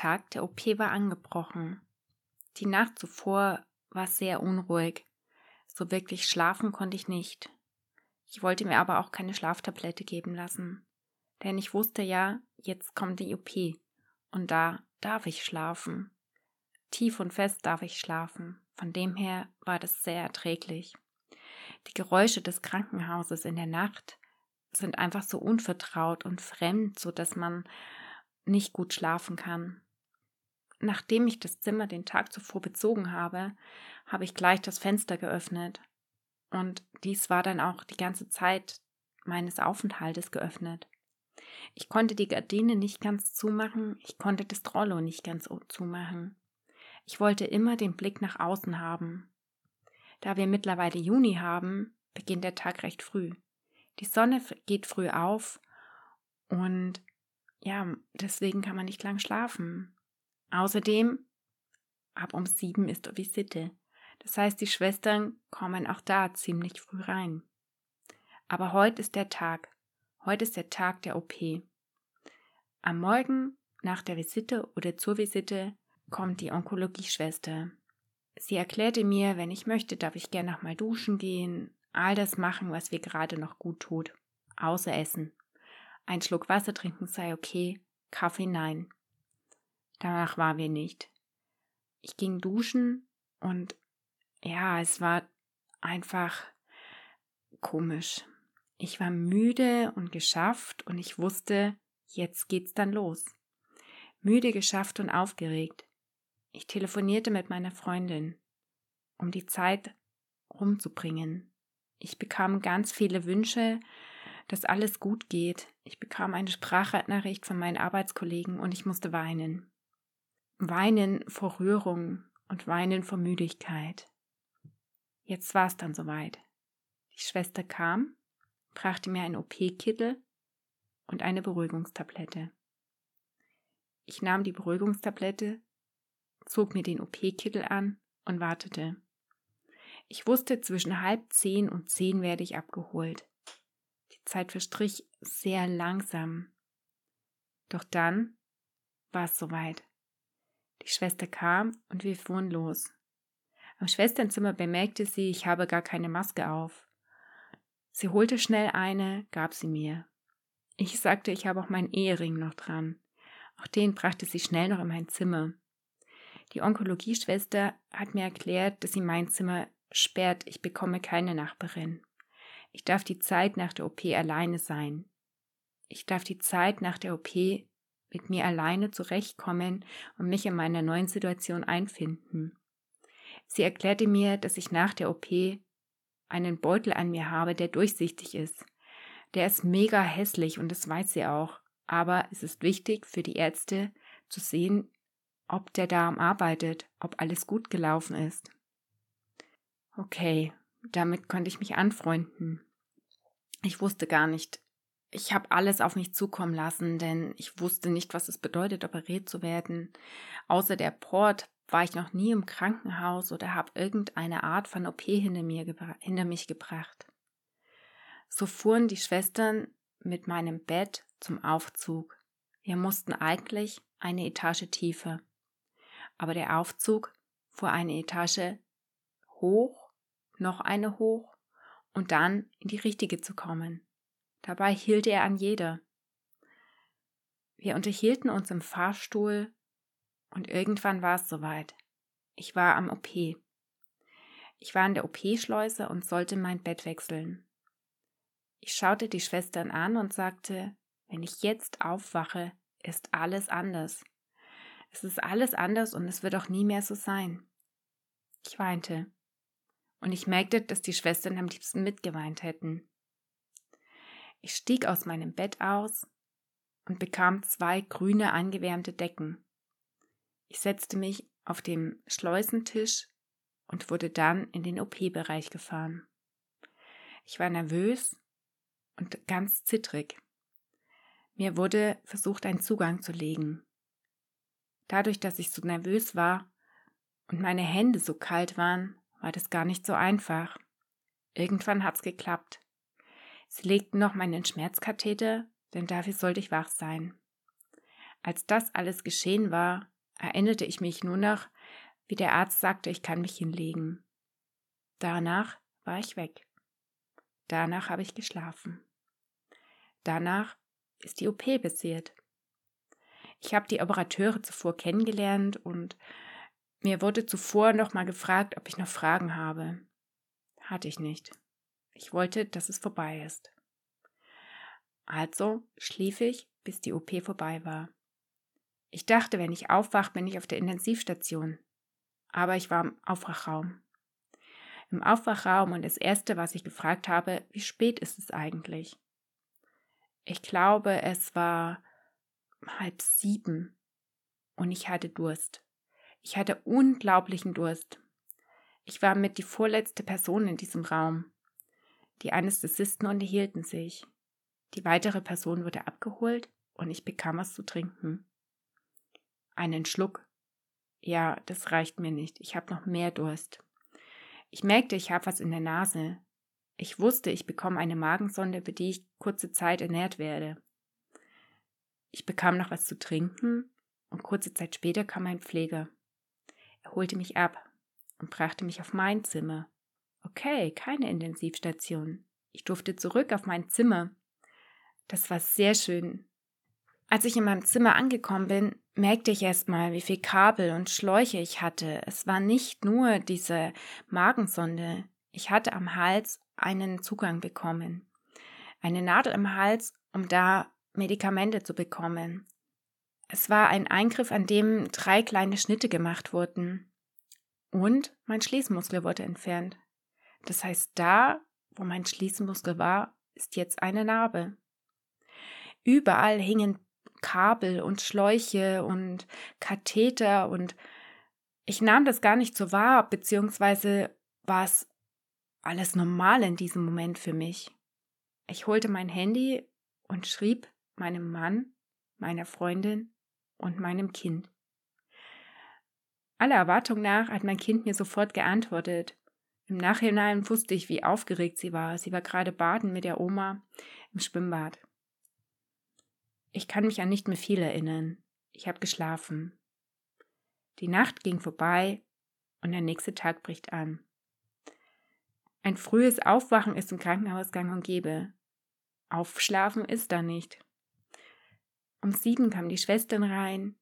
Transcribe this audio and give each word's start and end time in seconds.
Tag 0.00 0.30
der 0.30 0.42
OP 0.42 0.64
war 0.78 0.92
angebrochen. 0.92 1.82
Die 2.56 2.64
Nacht 2.64 2.98
zuvor 2.98 3.62
war 3.90 4.06
sehr 4.06 4.42
unruhig. 4.42 5.04
So 5.66 5.90
wirklich 5.90 6.26
schlafen 6.26 6.72
konnte 6.72 6.96
ich 6.96 7.06
nicht. 7.06 7.50
Ich 8.30 8.42
wollte 8.42 8.64
mir 8.64 8.78
aber 8.78 9.00
auch 9.00 9.12
keine 9.12 9.34
Schlaftablette 9.34 10.04
geben 10.04 10.34
lassen. 10.34 10.86
Denn 11.42 11.58
ich 11.58 11.74
wusste 11.74 12.00
ja, 12.00 12.40
jetzt 12.56 12.94
kommt 12.94 13.20
die 13.20 13.34
OP. 13.34 13.50
Und 14.30 14.50
da 14.50 14.78
darf 15.02 15.26
ich 15.26 15.44
schlafen. 15.44 16.10
Tief 16.90 17.20
und 17.20 17.34
fest 17.34 17.66
darf 17.66 17.82
ich 17.82 18.00
schlafen. 18.00 18.58
Von 18.78 18.94
dem 18.94 19.16
her 19.16 19.48
war 19.66 19.78
das 19.78 20.02
sehr 20.02 20.22
erträglich. 20.22 20.94
Die 21.88 21.94
Geräusche 21.94 22.40
des 22.40 22.62
Krankenhauses 22.62 23.44
in 23.44 23.56
der 23.56 23.66
Nacht 23.66 24.18
sind 24.72 24.98
einfach 24.98 25.24
so 25.24 25.36
unvertraut 25.36 26.24
und 26.24 26.40
fremd, 26.40 26.98
so 26.98 27.10
dass 27.10 27.36
man 27.36 27.64
nicht 28.46 28.72
gut 28.72 28.94
schlafen 28.94 29.36
kann. 29.36 29.82
Nachdem 30.80 31.26
ich 31.26 31.38
das 31.38 31.60
Zimmer 31.60 31.86
den 31.86 32.06
Tag 32.06 32.32
zuvor 32.32 32.62
bezogen 32.62 33.12
habe, 33.12 33.52
habe 34.06 34.24
ich 34.24 34.34
gleich 34.34 34.60
das 34.62 34.78
Fenster 34.78 35.18
geöffnet. 35.18 35.80
Und 36.50 36.82
dies 37.04 37.30
war 37.30 37.42
dann 37.42 37.60
auch 37.60 37.84
die 37.84 37.96
ganze 37.96 38.28
Zeit 38.28 38.80
meines 39.24 39.58
Aufenthaltes 39.58 40.30
geöffnet. 40.30 40.88
Ich 41.74 41.88
konnte 41.88 42.14
die 42.14 42.28
Gardine 42.28 42.76
nicht 42.76 43.00
ganz 43.00 43.34
zumachen, 43.34 43.98
ich 44.00 44.18
konnte 44.18 44.44
das 44.44 44.62
Trollo 44.62 45.00
nicht 45.00 45.22
ganz 45.22 45.48
zumachen. 45.68 46.36
Ich 47.06 47.20
wollte 47.20 47.44
immer 47.44 47.76
den 47.76 47.94
Blick 47.94 48.22
nach 48.22 48.40
außen 48.40 48.80
haben. 48.80 49.30
Da 50.20 50.36
wir 50.36 50.46
mittlerweile 50.46 50.98
Juni 50.98 51.34
haben, 51.34 51.94
beginnt 52.14 52.44
der 52.44 52.54
Tag 52.54 52.82
recht 52.82 53.02
früh. 53.02 53.32
Die 53.98 54.04
Sonne 54.04 54.42
geht 54.66 54.86
früh 54.86 55.08
auf 55.08 55.60
und 56.48 57.02
ja, 57.62 57.86
deswegen 58.14 58.62
kann 58.62 58.76
man 58.76 58.86
nicht 58.86 59.02
lang 59.02 59.18
schlafen. 59.18 59.94
Außerdem, 60.50 61.18
ab 62.14 62.34
um 62.34 62.46
sieben 62.46 62.88
ist 62.88 63.16
Visite. 63.16 63.70
Das 64.18 64.36
heißt, 64.36 64.60
die 64.60 64.66
Schwestern 64.66 65.40
kommen 65.50 65.86
auch 65.86 66.00
da 66.00 66.34
ziemlich 66.34 66.80
früh 66.80 67.00
rein. 67.02 67.42
Aber 68.48 68.72
heute 68.72 69.00
ist 69.00 69.14
der 69.14 69.28
Tag. 69.28 69.68
Heute 70.24 70.44
ist 70.44 70.56
der 70.56 70.68
Tag 70.68 71.02
der 71.02 71.16
OP. 71.16 71.34
Am 72.82 72.98
Morgen 72.98 73.56
nach 73.82 74.02
der 74.02 74.16
Visite 74.16 74.68
oder 74.76 74.96
zur 74.96 75.16
Visite 75.16 75.74
kommt 76.10 76.40
die 76.40 76.52
Onkologieschwester. 76.52 77.70
Sie 78.36 78.56
erklärte 78.56 79.04
mir, 79.04 79.36
wenn 79.36 79.50
ich 79.50 79.66
möchte, 79.66 79.96
darf 79.96 80.16
ich 80.16 80.30
gern 80.30 80.46
noch 80.46 80.62
mal 80.62 80.74
duschen 80.74 81.18
gehen, 81.18 81.74
all 81.92 82.14
das 82.14 82.36
machen, 82.36 82.70
was 82.70 82.90
mir 82.90 83.00
gerade 83.00 83.38
noch 83.38 83.58
gut 83.58 83.80
tut, 83.80 84.12
außer 84.56 84.94
essen. 84.94 85.32
Ein 86.06 86.22
Schluck 86.22 86.48
Wasser 86.48 86.74
trinken 86.74 87.06
sei 87.06 87.32
okay, 87.32 87.80
Kaffee 88.10 88.46
nein. 88.46 88.88
Danach 90.00 90.36
war 90.36 90.56
wir 90.56 90.68
nicht. 90.68 91.10
Ich 92.00 92.16
ging 92.16 92.40
duschen 92.40 93.06
und 93.38 93.76
ja, 94.42 94.80
es 94.80 95.00
war 95.00 95.28
einfach 95.80 96.42
komisch. 97.60 98.24
Ich 98.78 98.98
war 98.98 99.10
müde 99.10 99.92
und 99.94 100.10
geschafft 100.10 100.86
und 100.86 100.98
ich 100.98 101.18
wusste, 101.18 101.76
jetzt 102.06 102.48
geht's 102.48 102.72
dann 102.72 102.92
los. 102.92 103.24
Müde, 104.22 104.52
geschafft 104.52 105.00
und 105.00 105.10
aufgeregt. 105.10 105.86
Ich 106.52 106.66
telefonierte 106.66 107.30
mit 107.30 107.50
meiner 107.50 107.70
Freundin, 107.70 108.38
um 109.18 109.30
die 109.30 109.46
Zeit 109.46 109.94
rumzubringen. 110.52 111.52
Ich 111.98 112.18
bekam 112.18 112.62
ganz 112.62 112.90
viele 112.90 113.26
Wünsche, 113.26 113.80
dass 114.48 114.64
alles 114.64 114.98
gut 114.98 115.28
geht. 115.28 115.68
Ich 115.84 116.00
bekam 116.00 116.32
eine 116.32 116.50
Sprachnachricht 116.50 117.44
von 117.44 117.58
meinen 117.58 117.76
Arbeitskollegen 117.76 118.58
und 118.58 118.72
ich 118.72 118.86
musste 118.86 119.12
weinen. 119.12 119.69
Weinen 120.60 121.24
vor 121.28 121.58
Rührung 121.58 122.24
und 122.48 122.66
weinen 122.66 123.02
vor 123.02 123.16
Müdigkeit. 123.16 124.08
Jetzt 125.22 125.54
war 125.54 125.66
es 125.66 125.76
dann 125.76 125.94
soweit. 125.94 126.38
Die 127.14 127.20
Schwester 127.20 127.64
kam, 127.64 128.16
brachte 128.74 129.08
mir 129.10 129.22
einen 129.22 129.36
OP-Kittel 129.36 130.22
und 131.06 131.22
eine 131.22 131.40
Beruhigungstablette. 131.40 132.50
Ich 134.04 134.22
nahm 134.22 134.44
die 134.44 134.52
Beruhigungstablette, 134.52 135.62
zog 136.44 136.74
mir 136.74 136.82
den 136.82 137.00
OP-Kittel 137.00 137.62
an 137.62 137.98
und 138.24 138.40
wartete. 138.40 139.00
Ich 140.08 140.26
wusste, 140.26 140.60
zwischen 140.60 141.00
halb 141.00 141.32
zehn 141.32 141.68
und 141.68 141.88
zehn 141.90 142.20
werde 142.20 142.42
ich 142.42 142.56
abgeholt. 142.56 143.26
Die 144.12 144.22
Zeit 144.24 144.52
verstrich 144.52 145.08
sehr 145.20 145.66
langsam. 145.68 146.52
Doch 147.68 147.84
dann 147.84 148.36
war 149.12 149.24
es 149.24 149.38
soweit. 149.38 149.84
Die 150.82 150.88
Schwester 150.88 151.26
kam 151.26 151.76
und 151.88 152.04
wir 152.04 152.16
fuhren 152.16 152.50
los. 152.50 152.92
Am 153.78 153.88
Schwesternzimmer 153.88 154.52
bemerkte 154.52 155.06
sie, 155.06 155.30
ich 155.30 155.46
habe 155.46 155.66
gar 155.66 155.82
keine 155.82 156.08
Maske 156.08 156.50
auf. 156.50 156.86
Sie 157.92 158.08
holte 158.08 158.38
schnell 158.38 158.70
eine, 158.72 159.26
gab 159.30 159.54
sie 159.54 159.66
mir. 159.66 160.06
Ich 160.76 161.00
sagte, 161.00 161.30
ich 161.30 161.46
habe 161.46 161.60
auch 161.60 161.68
meinen 161.68 161.92
Ehering 161.92 162.34
noch 162.34 162.54
dran. 162.54 162.98
Auch 163.58 163.66
den 163.66 163.94
brachte 163.94 164.26
sie 164.26 164.40
schnell 164.40 164.68
noch 164.68 164.78
in 164.78 164.88
mein 164.88 165.08
Zimmer. 165.08 165.52
Die 166.52 166.62
Onkologieschwester 166.62 167.74
hat 167.92 168.14
mir 168.14 168.24
erklärt, 168.24 168.82
dass 168.82 168.92
sie 168.92 169.00
mein 169.00 169.28
Zimmer 169.28 169.68
sperrt, 169.92 170.42
ich 170.46 170.62
bekomme 170.62 171.00
keine 171.00 171.34
Nachbarin. 171.34 172.02
Ich 172.72 172.84
darf 172.84 173.04
die 173.04 173.18
Zeit 173.18 173.56
nach 173.56 173.72
der 173.72 173.86
OP 173.86 174.04
alleine 174.04 174.58
sein. 174.58 175.04
Ich 175.88 176.06
darf 176.06 176.24
die 176.24 176.38
Zeit 176.38 176.80
nach 176.80 176.98
der 176.98 177.14
OP 177.14 177.28
mit 178.12 178.30
mir 178.30 178.44
alleine 178.44 178.90
zurechtkommen 178.90 179.84
und 180.18 180.28
mich 180.28 180.46
in 180.46 180.54
meiner 180.54 180.82
neuen 180.82 181.06
Situation 181.06 181.64
einfinden. 181.64 182.56
Sie 183.46 183.62
erklärte 183.62 184.06
mir, 184.06 184.36
dass 184.36 184.56
ich 184.56 184.70
nach 184.70 184.94
der 184.94 185.10
OP 185.10 185.26
einen 186.28 186.60
Beutel 186.60 186.92
an 186.92 187.10
mir 187.10 187.30
habe, 187.30 187.54
der 187.54 187.68
durchsichtig 187.68 188.34
ist. 188.34 188.64
Der 189.34 189.46
ist 189.46 189.64
mega 189.64 190.02
hässlich 190.02 190.58
und 190.58 190.68
das 190.68 190.88
weiß 190.88 191.12
sie 191.12 191.26
auch. 191.26 191.60
Aber 191.86 192.28
es 192.30 192.42
ist 192.42 192.62
wichtig 192.62 193.06
für 193.06 193.22
die 193.22 193.34
Ärzte 193.34 193.92
zu 194.28 194.38
sehen, 194.38 194.90
ob 195.48 195.72
der 195.72 195.88
Darm 195.88 196.18
arbeitet, 196.18 196.88
ob 197.00 197.20
alles 197.20 197.46
gut 197.46 197.70
gelaufen 197.70 198.14
ist. 198.14 198.52
Okay, 199.96 200.52
damit 200.92 201.28
konnte 201.28 201.48
ich 201.48 201.58
mich 201.58 201.74
anfreunden. 201.74 202.60
Ich 203.62 203.80
wusste 203.80 204.06
gar 204.06 204.28
nicht. 204.28 204.62
Ich 205.10 205.32
habe 205.32 205.50
alles 205.50 205.80
auf 205.80 205.96
mich 205.96 206.14
zukommen 206.14 206.54
lassen, 206.54 206.98
denn 206.98 207.34
ich 207.36 207.60
wusste 207.60 207.90
nicht, 207.90 208.14
was 208.14 208.28
es 208.28 208.38
bedeutet, 208.38 208.84
operiert 208.84 209.28
zu 209.28 209.42
werden. 209.42 209.92
Außer 210.46 210.76
der 210.76 210.92
Port 210.92 211.48
war 211.68 211.82
ich 211.82 211.94
noch 211.94 212.12
nie 212.12 212.30
im 212.30 212.46
Krankenhaus 212.46 213.32
oder 213.32 213.54
habe 213.54 213.72
irgendeine 213.74 214.44
Art 214.44 214.68
von 214.68 214.86
OP 214.86 215.02
hinter, 215.02 215.42
mir 215.42 215.64
hinter 216.00 216.24
mich 216.24 216.46
gebracht. 216.46 217.06
So 218.28 218.46
fuhren 218.46 218.86
die 218.86 218.96
Schwestern 218.96 219.68
mit 219.98 220.28
meinem 220.28 220.64
Bett 220.64 221.04
zum 221.18 221.42
Aufzug. 221.42 222.16
Wir 222.62 222.76
mussten 222.76 223.12
eigentlich 223.12 223.80
eine 223.98 224.26
Etage 224.26 224.70
tiefer. 224.70 225.20
Aber 226.18 226.34
der 226.34 226.58
Aufzug 226.58 227.12
fuhr 227.50 227.70
eine 227.70 227.98
Etage 227.98 228.58
hoch, 229.40 229.90
noch 230.38 230.60
eine 230.60 230.98
hoch 230.98 231.36
und 231.92 232.12
dann 232.12 232.50
in 232.58 232.68
die 232.68 232.78
richtige 232.78 233.20
zu 233.20 233.34
kommen. 233.34 233.84
Dabei 234.42 234.74
hielt 234.74 235.06
er 235.06 235.22
an 235.22 235.36
jeder. 235.36 235.80
Wir 237.56 237.74
unterhielten 237.74 238.30
uns 238.30 238.50
im 238.50 238.62
Fahrstuhl 238.62 239.52
und 240.30 240.48
irgendwann 240.48 241.02
war 241.02 241.16
es 241.16 241.28
soweit. 241.28 241.74
Ich 242.34 242.56
war 242.56 242.76
am 242.76 242.88
OP. 242.88 243.08
Ich 244.58 244.74
war 244.74 244.86
in 244.86 244.94
der 244.94 245.04
OP-Schleuse 245.04 245.88
und 245.88 246.06
sollte 246.06 246.36
mein 246.36 246.62
Bett 246.62 246.84
wechseln. 246.84 247.46
Ich 248.60 248.74
schaute 248.74 249.08
die 249.08 249.20
Schwestern 249.20 249.70
an 249.70 249.96
und 249.96 250.12
sagte, 250.12 250.76
wenn 251.08 251.22
ich 251.22 251.42
jetzt 251.42 251.80
aufwache, 251.80 252.52
ist 252.82 253.12
alles 253.12 253.48
anders. 253.48 254.04
Es 254.90 255.04
ist 255.04 255.22
alles 255.22 255.54
anders 255.54 255.94
und 255.94 256.06
es 256.06 256.22
wird 256.22 256.34
auch 256.34 256.48
nie 256.48 256.64
mehr 256.64 256.82
so 256.82 256.94
sein. 256.94 257.42
Ich 258.46 258.58
weinte. 258.58 259.06
Und 260.00 260.12
ich 260.12 260.26
merkte, 260.26 260.60
dass 260.62 260.82
die 260.82 260.92
Schwestern 260.92 261.38
am 261.38 261.46
liebsten 261.46 261.82
mitgeweint 261.82 262.42
hätten. 262.42 262.89
Ich 264.40 264.54
stieg 264.54 264.86
aus 264.86 265.04
meinem 265.04 265.34
Bett 265.34 265.60
aus 265.60 266.06
und 266.86 266.98
bekam 266.98 267.42
zwei 267.42 267.80
grüne 267.82 268.32
angewärmte 268.32 268.92
Decken. 268.92 269.44
Ich 270.48 270.60
setzte 270.60 270.96
mich 270.96 271.28
auf 271.44 271.62
dem 271.62 272.02
Schleusentisch 272.06 273.08
und 273.66 273.90
wurde 273.90 274.10
dann 274.10 274.48
in 274.50 274.62
den 274.62 274.80
OP-Bereich 274.80 275.50
gefahren. 275.50 276.06
Ich 277.24 277.38
war 277.38 277.50
nervös 277.50 278.16
und 278.96 279.26
ganz 279.26 279.64
zittrig. 279.64 280.16
Mir 281.34 281.56
wurde 281.56 281.98
versucht, 282.04 282.44
einen 282.46 282.60
Zugang 282.60 283.02
zu 283.02 283.12
legen. 283.12 283.64
Dadurch, 284.88 285.20
dass 285.20 285.38
ich 285.38 285.52
so 285.52 285.62
nervös 285.64 286.16
war 286.16 286.50
und 287.28 287.40
meine 287.40 287.62
Hände 287.62 288.00
so 288.00 288.14
kalt 288.14 288.56
waren, 288.56 288.96
war 289.20 289.30
das 289.30 289.50
gar 289.50 289.64
nicht 289.64 289.86
so 289.86 289.94
einfach. 289.94 290.58
Irgendwann 291.34 291.84
hat's 291.84 292.02
geklappt. 292.02 292.60
Sie 293.52 293.66
legten 293.66 293.98
noch 293.98 294.14
meinen 294.14 294.44
Schmerzkatheter, 294.44 295.44
denn 295.74 295.88
dafür 295.88 296.12
sollte 296.12 296.38
ich 296.38 296.52
wach 296.52 296.68
sein. 296.68 297.18
Als 298.22 298.46
das 298.46 298.72
alles 298.76 299.02
geschehen 299.02 299.50
war, 299.50 299.90
erinnerte 300.18 300.64
ich 300.64 300.80
mich 300.80 301.02
nur 301.02 301.16
noch, 301.16 301.48
wie 302.06 302.14
der 302.14 302.32
Arzt 302.32 302.60
sagte, 302.60 302.90
ich 302.90 303.02
kann 303.02 303.20
mich 303.20 303.36
hinlegen. 303.36 304.04
Danach 305.00 305.58
war 305.82 305.98
ich 305.98 306.16
weg. 306.16 306.46
Danach 307.48 307.90
habe 307.90 308.02
ich 308.02 308.14
geschlafen. 308.14 308.84
Danach 310.04 310.56
ist 311.00 311.18
die 311.18 311.26
OP 311.26 311.42
passiert. 311.60 312.14
Ich 313.40 313.52
habe 313.52 313.66
die 313.66 313.80
Operateure 313.82 314.42
zuvor 314.44 314.76
kennengelernt 314.76 315.56
und 315.56 315.96
mir 316.80 317.02
wurde 317.02 317.26
zuvor 317.26 317.72
noch 317.72 317.94
mal 317.94 318.04
gefragt, 318.06 318.56
ob 318.56 318.68
ich 318.68 318.76
noch 318.76 318.86
Fragen 318.86 319.34
habe. 319.34 319.80
Hatte 320.60 320.86
ich 320.86 321.00
nicht. 321.00 321.32
Ich 322.02 322.14
wollte, 322.14 322.46
dass 322.46 322.70
es 322.70 322.78
vorbei 322.78 323.20
ist. 323.20 323.52
Also 325.04 325.62
schlief 325.76 326.22
ich, 326.22 326.48
bis 326.64 326.80
die 326.80 326.94
OP 326.94 327.10
vorbei 327.22 327.62
war. 327.66 327.90
Ich 328.90 329.04
dachte, 329.04 329.38
wenn 329.38 329.52
ich 329.52 329.68
aufwache, 329.68 330.12
bin 330.12 330.26
ich 330.26 330.38
auf 330.38 330.46
der 330.46 330.56
Intensivstation. 330.56 331.58
Aber 332.28 332.56
ich 332.56 332.70
war 332.70 332.84
im 332.84 332.98
Aufwachraum. 333.04 333.82
Im 334.90 335.02
Aufwachraum 335.02 335.72
und 335.72 335.82
das 335.82 335.98
Erste, 335.98 336.38
was 336.38 336.54
ich 336.54 336.64
gefragt 336.64 337.06
habe, 337.06 337.44
wie 337.50 337.60
spät 337.60 337.98
ist 337.98 338.18
es 338.18 338.30
eigentlich? 338.30 338.98
Ich 340.24 340.40
glaube, 340.40 341.02
es 341.02 341.34
war 341.34 341.82
halb 342.78 343.02
sieben 343.02 343.76
und 344.56 344.72
ich 344.72 344.88
hatte 344.88 345.10
Durst. 345.10 345.62
Ich 346.22 346.38
hatte 346.38 346.62
unglaublichen 346.64 347.52
Durst. 347.52 348.00
Ich 348.84 349.02
war 349.02 349.14
mit 349.14 349.36
die 349.36 349.42
vorletzte 349.42 350.02
Person 350.02 350.48
in 350.48 350.56
diesem 350.56 350.86
Raum. 350.86 351.30
Die 352.22 352.32
Anästhesisten 352.32 353.06
unterhielten 353.06 353.62
sich. 353.62 354.06
Die 354.74 354.84
weitere 354.84 355.20
Person 355.20 355.64
wurde 355.64 355.86
abgeholt 355.86 356.48
und 356.74 356.90
ich 356.90 357.04
bekam 357.04 357.38
was 357.38 357.54
zu 357.54 357.62
trinken. 357.62 358.26
Einen 359.56 359.84
Schluck. 359.84 360.26
Ja, 361.00 361.40
das 361.46 361.72
reicht 361.72 361.98
mir 361.98 362.10
nicht. 362.10 362.40
Ich 362.40 362.56
habe 362.56 362.72
noch 362.72 362.86
mehr 362.86 363.10
Durst. 363.10 363.62
Ich 364.50 364.64
merkte, 364.64 364.96
ich 364.96 365.10
habe 365.10 365.26
was 365.26 365.40
in 365.40 365.50
der 365.50 365.60
Nase. 365.60 366.18
Ich 366.76 366.98
wusste, 366.98 367.30
ich 367.30 367.46
bekomme 367.46 367.78
eine 367.78 367.96
Magensonde, 367.96 368.62
für 368.62 368.72
die 368.72 368.90
ich 368.90 369.06
kurze 369.18 369.52
Zeit 369.52 369.80
ernährt 369.80 370.18
werde. 370.18 370.60
Ich 372.10 372.26
bekam 372.26 372.56
noch 372.56 372.70
was 372.70 372.86
zu 372.86 372.98
trinken 372.98 373.70
und 374.08 374.22
kurze 374.22 374.52
Zeit 374.52 374.74
später 374.74 375.04
kam 375.04 375.26
ein 375.26 375.40
Pfleger. 375.40 375.88
Er 376.82 376.92
holte 376.92 377.16
mich 377.16 377.36
ab 377.36 377.56
und 378.18 378.30
brachte 378.30 378.64
mich 378.64 378.80
auf 378.80 378.92
mein 378.92 379.24
Zimmer. 379.24 379.69
Okay, 380.30 380.70
keine 380.70 381.10
Intensivstation. 381.10 382.24
Ich 382.52 382.64
durfte 382.64 382.96
zurück 382.96 383.32
auf 383.32 383.46
mein 383.46 383.68
Zimmer. 383.68 384.10
Das 385.08 385.28
war 385.28 385.40
sehr 385.40 385.74
schön. 385.74 386.24
Als 387.08 387.24
ich 387.24 387.36
in 387.36 387.44
meinem 387.44 387.64
Zimmer 387.64 387.96
angekommen 387.96 388.46
bin, 388.46 388.76
merkte 388.94 389.32
ich 389.32 389.42
erst 389.42 389.68
mal, 389.68 389.92
wie 389.92 390.00
viel 390.00 390.20
Kabel 390.20 390.70
und 390.70 390.88
Schläuche 390.88 391.38
ich 391.38 391.60
hatte. 391.60 392.02
Es 392.06 392.28
war 392.28 392.38
nicht 392.38 392.84
nur 392.84 393.18
diese 393.18 393.72
Magensonde. 394.08 395.04
Ich 395.32 395.50
hatte 395.50 395.72
am 395.72 395.96
Hals 395.96 396.38
einen 396.56 397.02
Zugang 397.02 397.40
bekommen. 397.40 398.06
Eine 398.80 399.02
Nadel 399.02 399.32
im 399.32 399.56
Hals, 399.56 399.94
um 400.12 400.28
da 400.28 400.70
Medikamente 400.94 401.64
zu 401.64 401.74
bekommen. 401.74 402.46
Es 403.26 403.50
war 403.50 403.68
ein 403.68 403.88
Eingriff, 403.88 404.30
an 404.30 404.46
dem 404.46 404.90
drei 404.92 405.22
kleine 405.22 405.56
Schnitte 405.56 405.88
gemacht 405.88 406.32
wurden. 406.32 406.92
Und 407.72 408.14
mein 408.26 408.40
Schließmuskel 408.40 409.02
wurde 409.02 409.24
entfernt. 409.24 409.76
Das 410.44 410.64
heißt, 410.64 410.92
da, 410.94 411.40
wo 411.74 411.84
mein 411.84 412.04
Schließmuskel 412.04 412.78
war, 412.78 413.16
ist 413.34 413.56
jetzt 413.56 413.82
eine 413.82 414.04
Narbe. 414.04 414.56
Überall 415.84 416.40
hingen 416.40 416.78
Kabel 417.20 417.80
und 417.80 418.00
Schläuche 418.00 418.84
und 418.84 419.26
Katheter 419.60 420.48
und 420.48 420.74
ich 421.66 421.80
nahm 421.80 422.04
das 422.04 422.20
gar 422.20 422.36
nicht 422.36 422.56
so 422.56 422.72
wahr, 422.72 423.08
beziehungsweise 423.08 424.14
war 424.44 424.64
es 424.64 424.88
alles 425.62 425.94
normal 425.94 426.42
in 426.42 426.56
diesem 426.56 426.84
Moment 426.84 427.18
für 427.18 427.32
mich. 427.32 427.70
Ich 428.46 428.66
holte 428.66 428.88
mein 428.88 429.08
Handy 429.08 429.68
und 430.08 430.26
schrieb 430.26 430.68
meinem 430.96 431.30
Mann, 431.30 431.72
meiner 432.18 432.46
Freundin 432.46 433.12
und 433.56 433.78
meinem 433.78 434.12
Kind. 434.12 434.50
Aller 436.38 436.56
Erwartung 436.56 437.02
nach 437.02 437.28
hat 437.28 437.44
mein 437.44 437.58
Kind 437.58 437.84
mir 437.84 437.94
sofort 437.94 438.32
geantwortet. 438.32 439.16
Im 439.70 439.76
Nachhinein 439.76 440.50
wusste 440.50 440.74
ich, 440.74 440.88
wie 440.88 441.04
aufgeregt 441.04 441.58
sie 441.58 441.72
war. 441.72 441.96
Sie 441.96 442.10
war 442.10 442.22
gerade 442.22 442.50
baden 442.50 442.92
mit 442.92 443.04
der 443.04 443.20
Oma 443.20 443.64
im 444.12 444.18
Schwimmbad. 444.18 444.80
Ich 446.50 446.66
kann 446.66 446.84
mich 446.84 447.00
an 447.00 447.08
nicht 447.08 447.28
mehr 447.28 447.36
viel 447.36 447.60
erinnern. 447.60 448.18
Ich 448.52 448.66
habe 448.66 448.80
geschlafen. 448.80 449.56
Die 450.80 450.88
Nacht 450.88 451.22
ging 451.22 451.38
vorbei 451.38 452.02
und 452.62 452.72
der 452.72 452.80
nächste 452.80 453.14
Tag 453.14 453.44
bricht 453.44 453.72
an. 453.72 454.00
Ein 455.62 455.76
frühes 455.76 456.18
Aufwachen 456.18 456.74
ist 456.74 456.90
im 456.90 456.98
Krankenhaus 456.98 457.52
gang 457.52 457.70
und 457.70 457.84
gäbe. 457.84 458.32
Aufschlafen 459.08 459.84
ist 459.84 460.10
da 460.10 460.20
nicht. 460.20 460.58
Um 462.02 462.10
sieben 462.10 462.50
kamen 462.50 462.70
die 462.70 462.78
Schwestern 462.78 463.22
rein, 463.22 463.76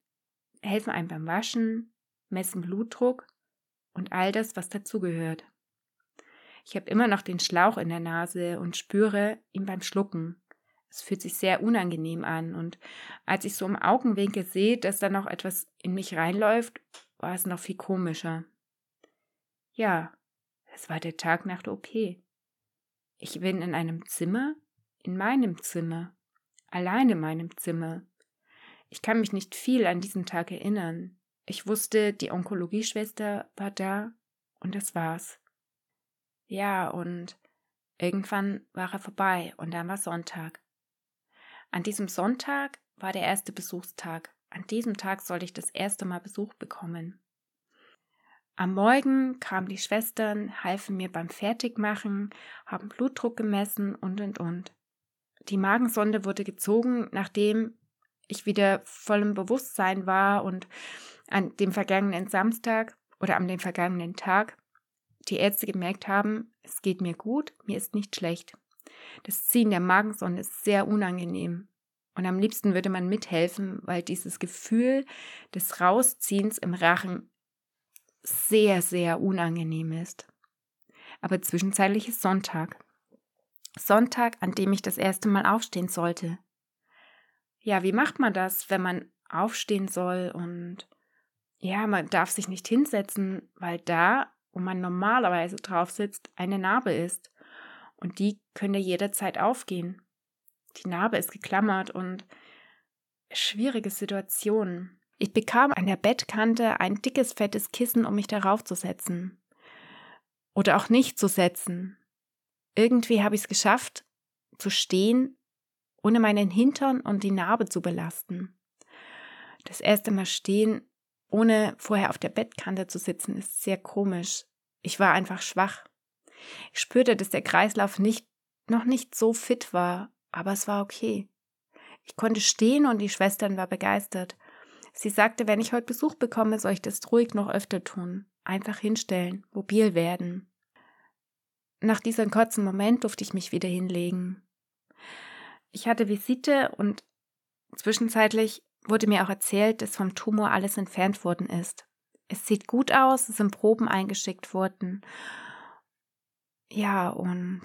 helfen 0.61 0.91
einem 0.91 1.09
beim 1.09 1.27
Waschen, 1.27 1.95
messen 2.29 2.61
Blutdruck 2.61 3.27
und 3.95 4.13
all 4.13 4.33
das, 4.33 4.55
was 4.55 4.69
dazugehört. 4.69 5.47
Ich 6.69 6.77
habe 6.77 6.91
immer 6.91 7.09
noch 7.09 7.23
den 7.23 7.39
Schlauch 7.39 7.79
in 7.79 7.89
der 7.89 7.99
Nase 7.99 8.61
und 8.61 8.77
spüre 8.77 9.39
ihn 9.53 9.65
beim 9.65 9.81
Schlucken. 9.81 10.39
Es 10.91 11.01
fühlt 11.01 11.23
sich 11.23 11.35
sehr 11.39 11.63
unangenehm 11.63 12.25
an 12.25 12.55
und 12.55 12.79
als 13.25 13.47
ich 13.47 13.57
so 13.57 13.65
im 13.65 13.75
Augenwinkel 13.75 14.45
sehe, 14.45 14.77
dass 14.77 14.99
da 14.99 15.09
noch 15.09 15.27
etwas 15.27 15.67
in 15.83 15.95
mich 15.95 16.15
reinläuft, 16.15 16.83
war 17.17 17.35
es 17.35 17.47
noch 17.47 17.59
viel 17.59 17.77
komischer. 17.77 18.45
Ja, 19.73 20.13
es 20.75 20.91
war 20.91 21.01
der 21.01 21.17
Tag 21.17 21.47
nach 21.47 21.63
der 21.63 21.73
OP. 21.73 21.89
Ich 23.17 23.41
bin 23.41 23.63
in 23.63 23.75
einem 23.75 24.07
Zimmer, 24.07 24.55
in 25.03 25.17
meinem 25.17 25.63
Zimmer, 25.63 26.15
allein 26.67 27.09
in 27.09 27.21
meinem 27.21 27.57
Zimmer. 27.57 28.03
Ich 28.91 29.01
kann 29.01 29.21
mich 29.21 29.33
nicht 29.33 29.55
viel 29.55 29.87
an 29.87 30.03
diesen 30.03 30.27
Tag 30.27 30.53
erinnern. 30.53 31.19
Ich 31.47 31.67
wusste, 31.67 32.13
die 32.13 32.31
Onkologieschwester 32.31 33.51
war 33.57 33.71
da 33.71 34.13
und 34.61 34.75
das 34.75 34.95
war's. 34.95 35.41
Ja, 36.49 36.89
und 36.89 37.39
irgendwann 37.99 38.67
war 38.73 38.93
er 38.93 38.99
vorbei 38.99 39.53
und 39.59 39.73
dann 39.73 39.87
war 39.87 39.99
Sonntag. 39.99 40.61
An 41.71 41.83
diesem 41.83 42.09
Sonntag 42.09 42.81
war 42.97 43.13
der 43.13 43.23
erste 43.23 43.53
Besuchstag. 43.53 44.35
An 44.49 44.67
diesem 44.67 44.97
Tag 44.97 45.21
sollte 45.21 45.45
ich 45.45 45.53
das 45.53 45.69
erste 45.71 46.07
Mal 46.07 46.21
Besuch 46.21 46.55
bekommen. 46.55 47.21
Am 48.57 48.75
Morgen 48.75 49.39
kamen 49.41 49.69
die 49.69 49.79
Schwestern, 49.79 50.65
halfen 50.65 50.97
mir 50.97 51.13
beim 51.13 51.29
Fertigmachen, 51.29 52.31
haben 52.67 52.89
Blutdruck 52.89 53.37
gemessen 53.37 53.95
und 53.95 54.21
und 54.21 54.41
und. 54.41 54.73
Die 55.49 55.59
Magensonde 55.59 56.25
wurde 56.25 56.45
gezogen, 56.45 57.09
nachdem 57.13 57.79
ich 58.27 58.47
wieder 58.47 58.81
voll 58.85 59.21
im 59.21 59.35
Bewusstsein 59.35 60.07
war 60.07 60.45
und 60.45 60.67
an 61.29 61.55
dem 61.57 61.73
vergangenen 61.73 62.29
Samstag 62.29 62.97
oder 63.21 63.37
an 63.37 63.49
dem 63.49 63.59
vergangenen 63.59 64.17
Tag 64.17 64.57
die 65.31 65.37
Ärzte 65.37 65.67
gemerkt 65.67 66.09
haben, 66.09 66.55
es 66.63 66.83
geht 66.83 67.01
mir 67.01 67.15
gut, 67.15 67.53
mir 67.65 67.77
ist 67.77 67.95
nicht 67.95 68.17
schlecht. 68.17 68.57
Das 69.25 69.47
Ziehen 69.47 69.71
der 69.71 69.81
Magensonde 69.81 70.41
ist 70.41 70.65
sehr 70.65 70.89
unangenehm. 70.89 71.69
Und 72.15 72.27
am 72.27 72.39
liebsten 72.39 72.75
würde 72.75 72.91
man 72.91 73.09
mithelfen, 73.09 73.79
weil 73.83 74.03
dieses 74.03 74.39
Gefühl 74.39 75.05
des 75.55 75.81
Rausziehens 75.81 76.59
im 76.59 76.75
Rachen 76.75 77.31
sehr, 78.23 78.83
sehr 78.83 79.21
unangenehm 79.21 79.93
ist. 79.93 80.27
Aber 81.21 81.41
zwischenzeitlich 81.41 82.09
ist 82.09 82.21
Sonntag. 82.21 82.85
Sonntag, 83.79 84.37
an 84.41 84.53
dem 84.53 84.73
ich 84.73 84.83
das 84.83 84.99
erste 84.99 85.29
Mal 85.29 85.47
aufstehen 85.47 85.89
sollte. 85.89 86.39
Ja, 87.61 87.83
wie 87.83 87.93
macht 87.93 88.19
man 88.19 88.33
das, 88.33 88.69
wenn 88.71 88.83
man 88.83 89.13
aufstehen 89.29 89.89
soll 89.89 90.33
und 90.35 90.89
ja, 91.59 91.87
man 91.87 92.09
darf 92.09 92.31
sich 92.31 92.49
nicht 92.49 92.69
hinsetzen, 92.69 93.51
weil 93.57 93.79
da, 93.81 94.33
wo 94.53 94.61
man 94.61 94.81
normalerweise 94.81 95.57
drauf 95.57 95.91
sitzt, 95.91 96.31
eine 96.37 96.59
Narbe 96.59 96.93
ist 96.93 97.31
und 97.97 98.19
die 98.19 98.41
könnte 98.55 98.79
jederzeit 98.79 99.39
aufgehen. 99.39 100.03
Die 100.77 100.89
Narbe 100.89 101.19
ist 101.19 101.33
geklammert 101.33 101.91
und 101.91 102.25
schwierige 103.33 103.91
Situation. 103.91 104.99
Ich 105.19 105.33
bekam 105.33 105.73
an 105.73 105.87
der 105.87 105.97
Bettkante 105.97 106.81
ein 106.81 107.03
dickes, 107.03 107.33
fettes 107.33 107.73
Kissen, 107.73 108.05
um 108.05 108.15
mich 108.15 108.29
darauf 108.29 108.63
zu 108.65 108.75
setzen. 108.75 109.43
Oder 110.55 110.77
auch 110.77 110.89
nicht 110.89 111.19
zu 111.19 111.29
setzen. 111.29 111.97
Irgendwie 112.75 113.23
habe 113.23 113.35
ich 113.35 113.43
es 113.43 113.49
geschafft, 113.49 114.05
zu 114.59 114.71
stehen, 114.71 115.37
ohne 116.03 116.21
meinen 116.21 116.51
Hintern 116.51 117.01
und 117.01 117.25
die 117.25 117.31
Narbe 117.33 117.69
zu 117.69 117.83
belasten. 117.83 118.57
Das 119.65 119.81
erste 119.81 120.11
Mal 120.11 120.27
stehen, 120.27 120.88
ohne 121.31 121.75
vorher 121.79 122.11
auf 122.11 122.19
der 122.19 122.31
Bettkante 122.31 122.87
zu 122.87 122.99
sitzen, 122.99 123.37
ist 123.37 123.63
sehr 123.63 123.77
komisch. 123.77 124.45
Ich 124.83 124.99
war 124.99 125.13
einfach 125.13 125.43
schwach. 125.43 125.85
Ich 126.73 126.81
spürte, 126.81 127.17
dass 127.17 127.31
der 127.31 127.43
Kreislauf 127.43 127.99
nicht, 127.99 128.27
noch 128.69 128.85
nicht 128.85 129.15
so 129.15 129.33
fit 129.33 129.73
war, 129.73 130.11
aber 130.33 130.53
es 130.53 130.69
war 130.69 130.83
okay. 130.83 131.29
Ich 132.05 132.17
konnte 132.17 132.41
stehen 132.41 132.87
und 132.87 132.99
die 132.99 133.09
Schwestern 133.09 133.57
war 133.57 133.67
begeistert. 133.67 134.37
Sie 134.95 135.11
sagte, 135.11 135.47
wenn 135.47 135.61
ich 135.61 135.73
heute 135.73 135.87
Besuch 135.87 136.15
bekomme, 136.15 136.59
soll 136.59 136.73
ich 136.73 136.83
das 136.83 137.01
ruhig 137.13 137.35
noch 137.35 137.49
öfter 137.49 137.85
tun. 137.85 138.27
Einfach 138.45 138.79
hinstellen, 138.79 139.47
mobil 139.53 139.95
werden. 139.95 140.51
Nach 141.81 142.01
diesem 142.01 142.31
kurzen 142.31 142.65
Moment 142.65 143.05
durfte 143.05 143.23
ich 143.23 143.35
mich 143.35 143.53
wieder 143.53 143.69
hinlegen. 143.69 144.43
Ich 145.71 145.87
hatte 145.87 146.09
Visite 146.09 146.71
und 146.77 147.05
zwischenzeitlich 147.77 148.63
wurde 148.87 149.07
mir 149.07 149.25
auch 149.25 149.29
erzählt, 149.29 149.83
dass 149.83 149.97
vom 149.97 150.15
Tumor 150.15 150.51
alles 150.51 150.77
entfernt 150.77 151.25
worden 151.25 151.49
ist. 151.49 151.87
Es 152.29 152.47
sieht 152.47 152.67
gut 152.67 152.93
aus, 152.93 153.29
es 153.29 153.37
sind 153.37 153.53
Proben 153.53 153.89
eingeschickt 153.89 154.53
worden. 154.55 155.03
Ja, 156.71 157.09
und 157.09 157.63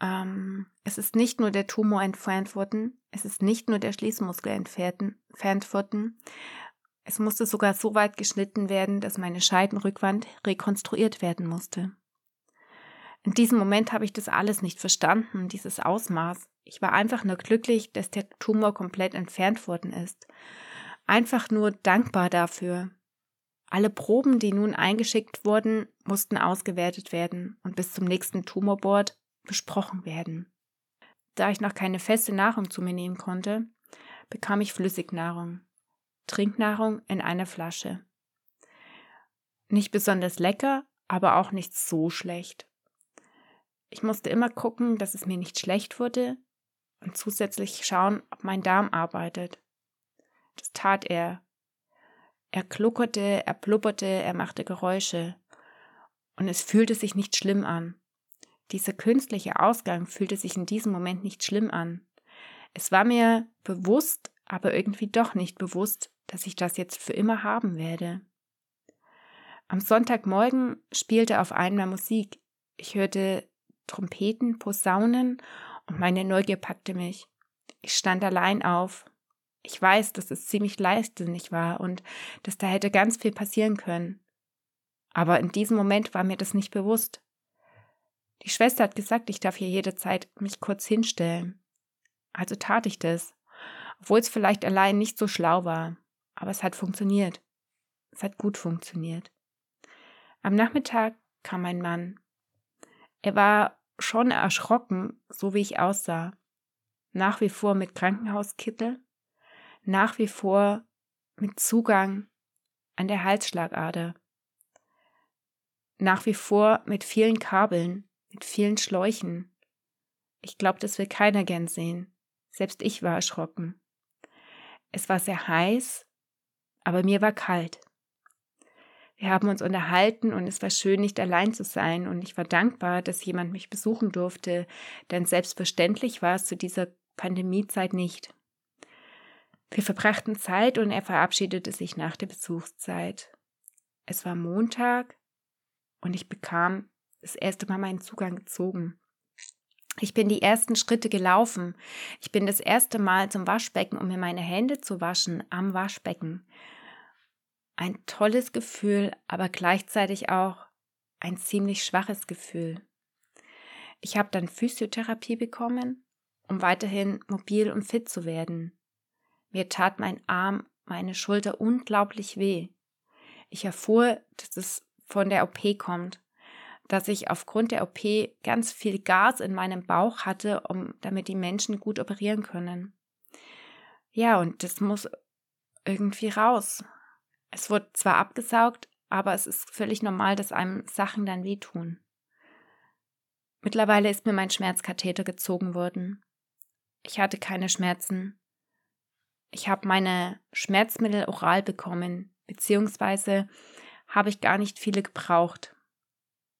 ähm, 0.00 0.66
es 0.84 0.98
ist 0.98 1.14
nicht 1.14 1.40
nur 1.40 1.50
der 1.50 1.66
Tumor 1.66 2.02
entfernt 2.02 2.56
worden, 2.56 3.00
es 3.10 3.24
ist 3.24 3.42
nicht 3.42 3.68
nur 3.68 3.78
der 3.78 3.92
Schließmuskel 3.92 4.52
entfernt 4.52 5.72
worden, 5.72 6.18
es 7.04 7.18
musste 7.18 7.46
sogar 7.46 7.74
so 7.74 7.94
weit 7.94 8.16
geschnitten 8.16 8.68
werden, 8.68 9.00
dass 9.00 9.18
meine 9.18 9.40
Scheidenrückwand 9.40 10.26
rekonstruiert 10.46 11.22
werden 11.22 11.46
musste. 11.46 11.92
In 13.22 13.32
diesem 13.32 13.58
Moment 13.58 13.92
habe 13.92 14.04
ich 14.04 14.12
das 14.12 14.28
alles 14.28 14.62
nicht 14.62 14.80
verstanden, 14.80 15.48
dieses 15.48 15.78
Ausmaß. 15.78 16.48
Ich 16.64 16.80
war 16.80 16.92
einfach 16.92 17.24
nur 17.24 17.36
glücklich, 17.36 17.92
dass 17.92 18.10
der 18.10 18.28
Tumor 18.38 18.72
komplett 18.72 19.14
entfernt 19.14 19.66
worden 19.68 19.92
ist. 19.92 20.26
Einfach 21.06 21.50
nur 21.50 21.72
dankbar 21.72 22.30
dafür. 22.30 22.90
Alle 23.68 23.90
Proben, 23.90 24.38
die 24.38 24.52
nun 24.52 24.74
eingeschickt 24.74 25.44
wurden, 25.44 25.86
mussten 26.04 26.38
ausgewertet 26.38 27.12
werden 27.12 27.58
und 27.62 27.76
bis 27.76 27.92
zum 27.92 28.04
nächsten 28.04 28.44
Tumorboard 28.44 29.16
besprochen 29.44 30.04
werden. 30.04 30.52
Da 31.34 31.50
ich 31.50 31.60
noch 31.60 31.74
keine 31.74 31.98
feste 31.98 32.34
Nahrung 32.34 32.70
zu 32.70 32.82
mir 32.82 32.92
nehmen 32.92 33.16
konnte, 33.16 33.66
bekam 34.28 34.60
ich 34.60 34.72
Flüssignahrung. 34.72 35.60
Trinknahrung 36.26 37.02
in 37.08 37.20
einer 37.20 37.46
Flasche. 37.46 38.04
Nicht 39.68 39.90
besonders 39.90 40.38
lecker, 40.38 40.84
aber 41.06 41.36
auch 41.36 41.52
nicht 41.52 41.76
so 41.76 42.10
schlecht. 42.10 42.69
Ich 43.90 44.02
musste 44.02 44.30
immer 44.30 44.48
gucken, 44.48 44.98
dass 44.98 45.14
es 45.14 45.26
mir 45.26 45.36
nicht 45.36 45.58
schlecht 45.58 45.98
wurde 45.98 46.36
und 47.00 47.16
zusätzlich 47.16 47.84
schauen, 47.84 48.22
ob 48.30 48.44
mein 48.44 48.62
Darm 48.62 48.88
arbeitet. 48.90 49.58
Das 50.56 50.72
tat 50.72 51.04
er. 51.10 51.42
Er 52.52 52.64
kluckerte, 52.64 53.46
er 53.46 53.54
blubberte, 53.54 54.06
er 54.06 54.34
machte 54.34 54.64
Geräusche. 54.64 55.36
Und 56.36 56.48
es 56.48 56.62
fühlte 56.62 56.94
sich 56.94 57.14
nicht 57.14 57.36
schlimm 57.36 57.64
an. 57.64 58.00
Dieser 58.70 58.92
künstliche 58.92 59.58
Ausgang 59.58 60.06
fühlte 60.06 60.36
sich 60.36 60.56
in 60.56 60.66
diesem 60.66 60.92
Moment 60.92 61.24
nicht 61.24 61.44
schlimm 61.44 61.70
an. 61.70 62.06
Es 62.72 62.92
war 62.92 63.04
mir 63.04 63.48
bewusst, 63.64 64.30
aber 64.44 64.74
irgendwie 64.74 65.08
doch 65.08 65.34
nicht 65.34 65.58
bewusst, 65.58 66.12
dass 66.28 66.46
ich 66.46 66.54
das 66.54 66.76
jetzt 66.76 66.98
für 66.98 67.12
immer 67.12 67.42
haben 67.42 67.76
werde. 67.76 68.20
Am 69.66 69.80
Sonntagmorgen 69.80 70.82
spielte 70.92 71.40
auf 71.40 71.52
einmal 71.52 71.86
Musik. 71.86 72.40
Ich 72.76 72.94
hörte 72.94 73.48
Trompeten, 73.86 74.58
Posaunen 74.58 75.42
und 75.86 75.98
meine 75.98 76.24
Neugier 76.24 76.56
packte 76.56 76.94
mich. 76.94 77.26
Ich 77.82 77.94
stand 77.94 78.22
allein 78.24 78.62
auf. 78.62 79.04
Ich 79.62 79.80
weiß, 79.80 80.12
dass 80.12 80.30
es 80.30 80.46
ziemlich 80.46 80.78
leichtsinnig 80.78 81.52
war 81.52 81.80
und 81.80 82.02
dass 82.42 82.56
da 82.58 82.66
hätte 82.66 82.90
ganz 82.90 83.16
viel 83.16 83.32
passieren 83.32 83.76
können. 83.76 84.20
Aber 85.12 85.40
in 85.40 85.52
diesem 85.52 85.76
Moment 85.76 86.14
war 86.14 86.24
mir 86.24 86.36
das 86.36 86.54
nicht 86.54 86.70
bewusst. 86.70 87.20
Die 88.42 88.50
Schwester 88.50 88.84
hat 88.84 88.96
gesagt, 88.96 89.28
ich 89.28 89.40
darf 89.40 89.56
hier 89.56 89.68
jederzeit 89.68 90.28
mich 90.38 90.60
kurz 90.60 90.86
hinstellen. 90.86 91.60
Also 92.32 92.54
tat 92.54 92.86
ich 92.86 92.98
das, 92.98 93.34
obwohl 94.00 94.20
es 94.20 94.28
vielleicht 94.28 94.64
allein 94.64 94.98
nicht 94.98 95.18
so 95.18 95.28
schlau 95.28 95.64
war. 95.64 95.96
Aber 96.36 96.50
es 96.50 96.62
hat 96.62 96.74
funktioniert. 96.74 97.42
Es 98.12 98.22
hat 98.22 98.38
gut 98.38 98.56
funktioniert. 98.56 99.30
Am 100.42 100.54
Nachmittag 100.54 101.14
kam 101.42 101.64
ein 101.66 101.82
Mann. 101.82 102.18
Er 103.22 103.34
war 103.34 103.78
schon 103.98 104.30
erschrocken, 104.30 105.22
so 105.28 105.54
wie 105.54 105.60
ich 105.60 105.78
aussah. 105.78 106.32
Nach 107.12 107.40
wie 107.40 107.48
vor 107.48 107.74
mit 107.74 107.94
Krankenhauskittel, 107.94 109.00
nach 109.82 110.18
wie 110.18 110.28
vor 110.28 110.84
mit 111.36 111.58
Zugang 111.58 112.28
an 112.96 113.08
der 113.08 113.24
Halsschlagader, 113.24 114.14
nach 115.98 116.24
wie 116.26 116.34
vor 116.34 116.82
mit 116.86 117.04
vielen 117.04 117.38
Kabeln, 117.38 118.08
mit 118.28 118.44
vielen 118.44 118.76
Schläuchen. 118.76 119.54
Ich 120.40 120.56
glaube, 120.56 120.78
das 120.78 120.98
will 120.98 121.06
keiner 121.06 121.44
gern 121.44 121.66
sehen. 121.66 122.14
Selbst 122.50 122.82
ich 122.82 123.02
war 123.02 123.14
erschrocken. 123.16 123.80
Es 124.92 125.08
war 125.08 125.18
sehr 125.18 125.46
heiß, 125.46 126.06
aber 126.84 127.02
mir 127.02 127.20
war 127.20 127.32
kalt. 127.32 127.80
Wir 129.20 129.28
haben 129.28 129.50
uns 129.50 129.60
unterhalten 129.60 130.32
und 130.32 130.46
es 130.46 130.62
war 130.62 130.70
schön, 130.70 131.02
nicht 131.02 131.20
allein 131.20 131.52
zu 131.52 131.62
sein 131.62 132.08
und 132.08 132.22
ich 132.22 132.38
war 132.38 132.44
dankbar, 132.44 133.02
dass 133.02 133.22
jemand 133.22 133.52
mich 133.52 133.68
besuchen 133.68 134.12
durfte, 134.12 134.66
denn 135.10 135.26
selbstverständlich 135.26 136.22
war 136.22 136.36
es 136.36 136.46
zu 136.46 136.56
dieser 136.56 136.88
Pandemiezeit 137.18 137.92
nicht. 137.92 138.34
Wir 139.70 139.82
verbrachten 139.82 140.36
Zeit 140.36 140.78
und 140.78 140.90
er 140.90 141.02
verabschiedete 141.02 141.70
sich 141.70 141.98
nach 141.98 142.16
der 142.16 142.28
Besuchszeit. 142.28 143.30
Es 144.06 144.24
war 144.24 144.34
Montag 144.34 145.18
und 146.00 146.14
ich 146.14 146.30
bekam 146.30 146.88
das 147.20 147.36
erste 147.36 147.66
Mal 147.66 147.76
meinen 147.76 148.00
Zugang 148.00 148.36
gezogen. 148.36 148.98
Ich 150.00 150.14
bin 150.14 150.30
die 150.30 150.40
ersten 150.40 150.76
Schritte 150.76 151.10
gelaufen. 151.10 151.76
Ich 152.22 152.32
bin 152.32 152.46
das 152.46 152.58
erste 152.58 152.98
Mal 152.98 153.30
zum 153.30 153.46
Waschbecken, 153.46 153.98
um 153.98 154.08
mir 154.08 154.16
meine 154.16 154.40
Hände 154.40 154.80
zu 154.80 155.02
waschen 155.02 155.44
am 155.50 155.74
Waschbecken 155.74 156.46
ein 157.80 158.04
tolles 158.04 158.52
Gefühl, 158.52 159.10
aber 159.26 159.48
gleichzeitig 159.48 160.28
auch 160.28 160.66
ein 161.18 161.38
ziemlich 161.38 161.82
schwaches 161.82 162.26
Gefühl. 162.26 162.82
Ich 164.02 164.18
habe 164.18 164.28
dann 164.30 164.48
Physiotherapie 164.48 165.36
bekommen, 165.36 166.04
um 166.46 166.60
weiterhin 166.60 167.20
mobil 167.26 167.70
und 167.72 167.84
fit 167.84 168.06
zu 168.06 168.26
werden. 168.26 168.78
Mir 169.48 169.70
tat 169.70 169.98
mein 169.98 170.20
Arm, 170.26 170.66
meine 170.84 171.14
Schulter 171.14 171.58
unglaublich 171.58 172.36
weh. 172.36 172.68
Ich 173.48 173.64
erfuhr, 173.64 174.20
dass 174.36 174.58
es 174.58 174.86
von 175.06 175.30
der 175.30 175.42
OP 175.42 175.78
kommt, 175.78 176.20
dass 176.86 177.08
ich 177.08 177.30
aufgrund 177.30 177.72
der 177.72 177.82
OP 177.82 178.00
ganz 178.42 178.72
viel 178.72 178.98
Gas 178.98 179.40
in 179.40 179.54
meinem 179.54 179.86
Bauch 179.86 180.26
hatte, 180.26 180.60
um 180.68 180.92
damit 181.00 181.28
die 181.28 181.34
Menschen 181.34 181.80
gut 181.80 181.98
operieren 181.98 182.42
können. 182.42 182.92
Ja, 184.12 184.38
und 184.38 184.62
das 184.64 184.82
muss 184.82 185.08
irgendwie 185.86 186.28
raus. 186.28 186.84
Es 187.50 187.70
wird 187.70 187.96
zwar 187.96 188.16
abgesaugt, 188.16 188.88
aber 189.08 189.34
es 189.34 189.46
ist 189.46 189.70
völlig 189.70 190.02
normal, 190.02 190.36
dass 190.36 190.52
einem 190.52 190.86
Sachen 190.88 191.26
dann 191.26 191.44
wehtun. 191.44 192.00
Mittlerweile 193.62 194.08
ist 194.08 194.24
mir 194.24 194.32
mein 194.32 194.50
Schmerzkatheter 194.50 195.24
gezogen 195.24 195.74
worden. 195.74 196.24
Ich 197.02 197.18
hatte 197.18 197.38
keine 197.38 197.68
Schmerzen. 197.68 198.38
Ich 199.50 199.68
habe 199.68 199.86
meine 199.88 200.40
Schmerzmittel 200.52 201.24
oral 201.24 201.62
bekommen, 201.62 202.34
beziehungsweise 202.46 203.48
habe 204.06 204.28
ich 204.28 204.40
gar 204.40 204.58
nicht 204.58 204.78
viele 204.78 205.02
gebraucht. 205.02 205.74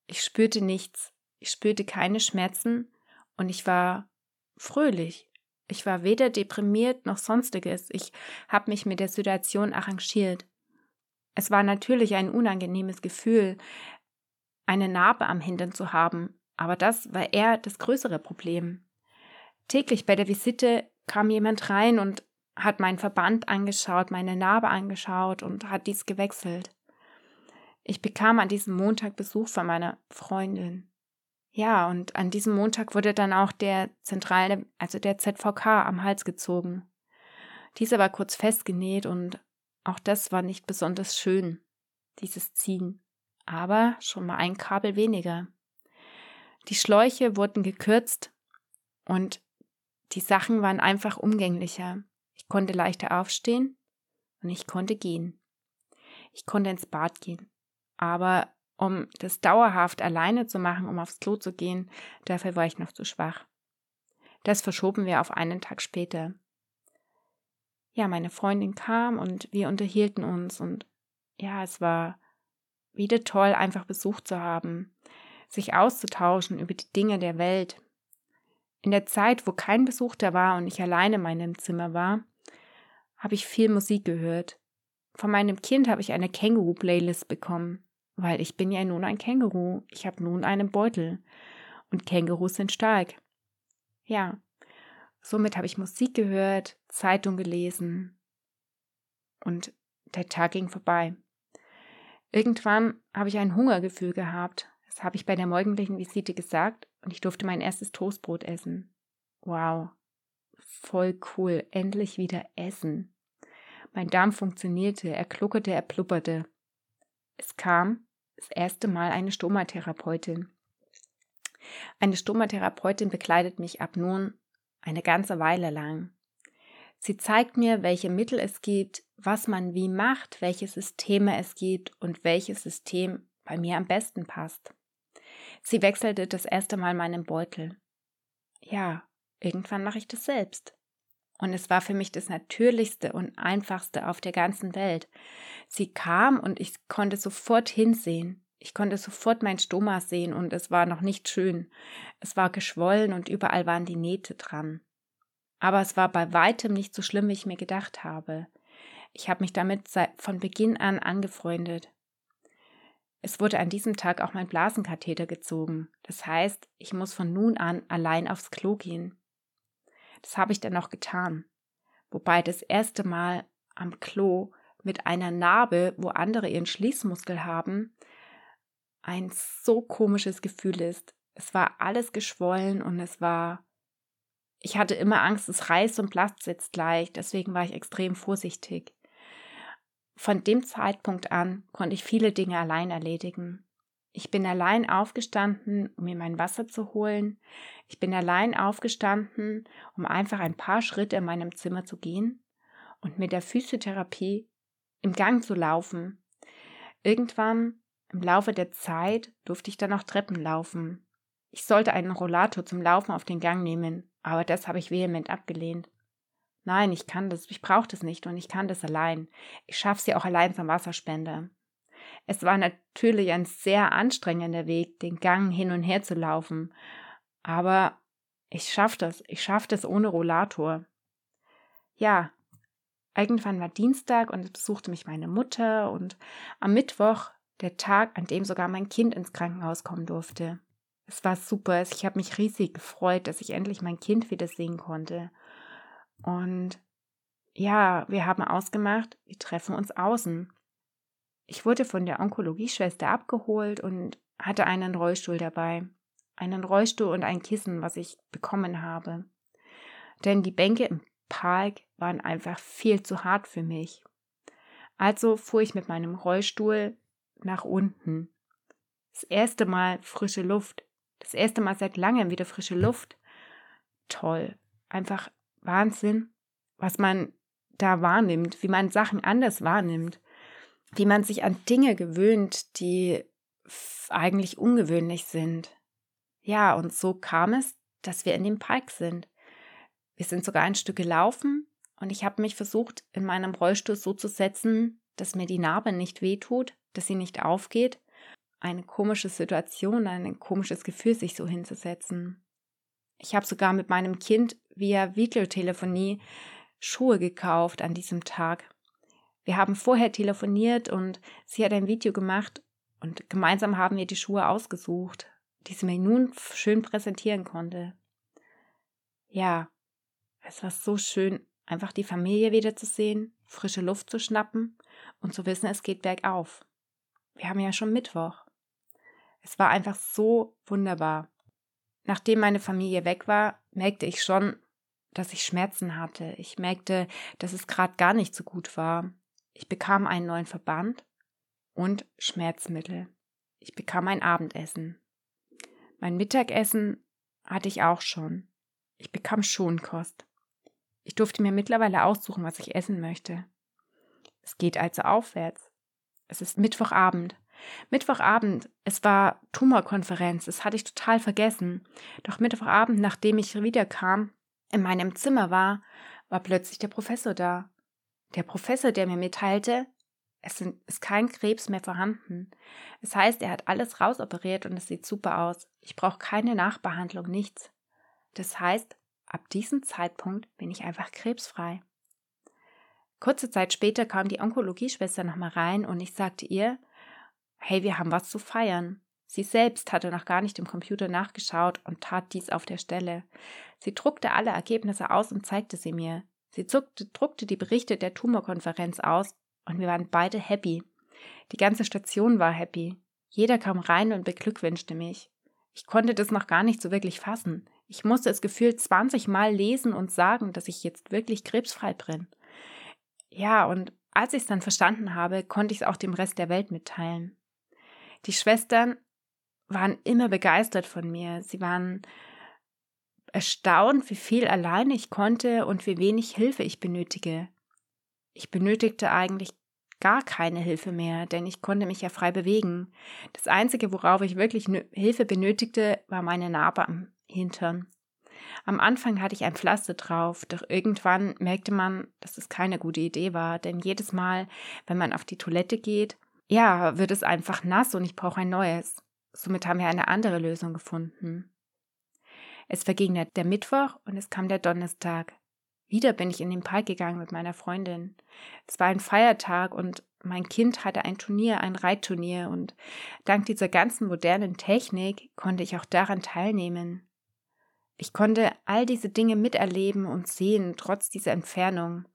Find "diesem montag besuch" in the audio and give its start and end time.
28.49-29.49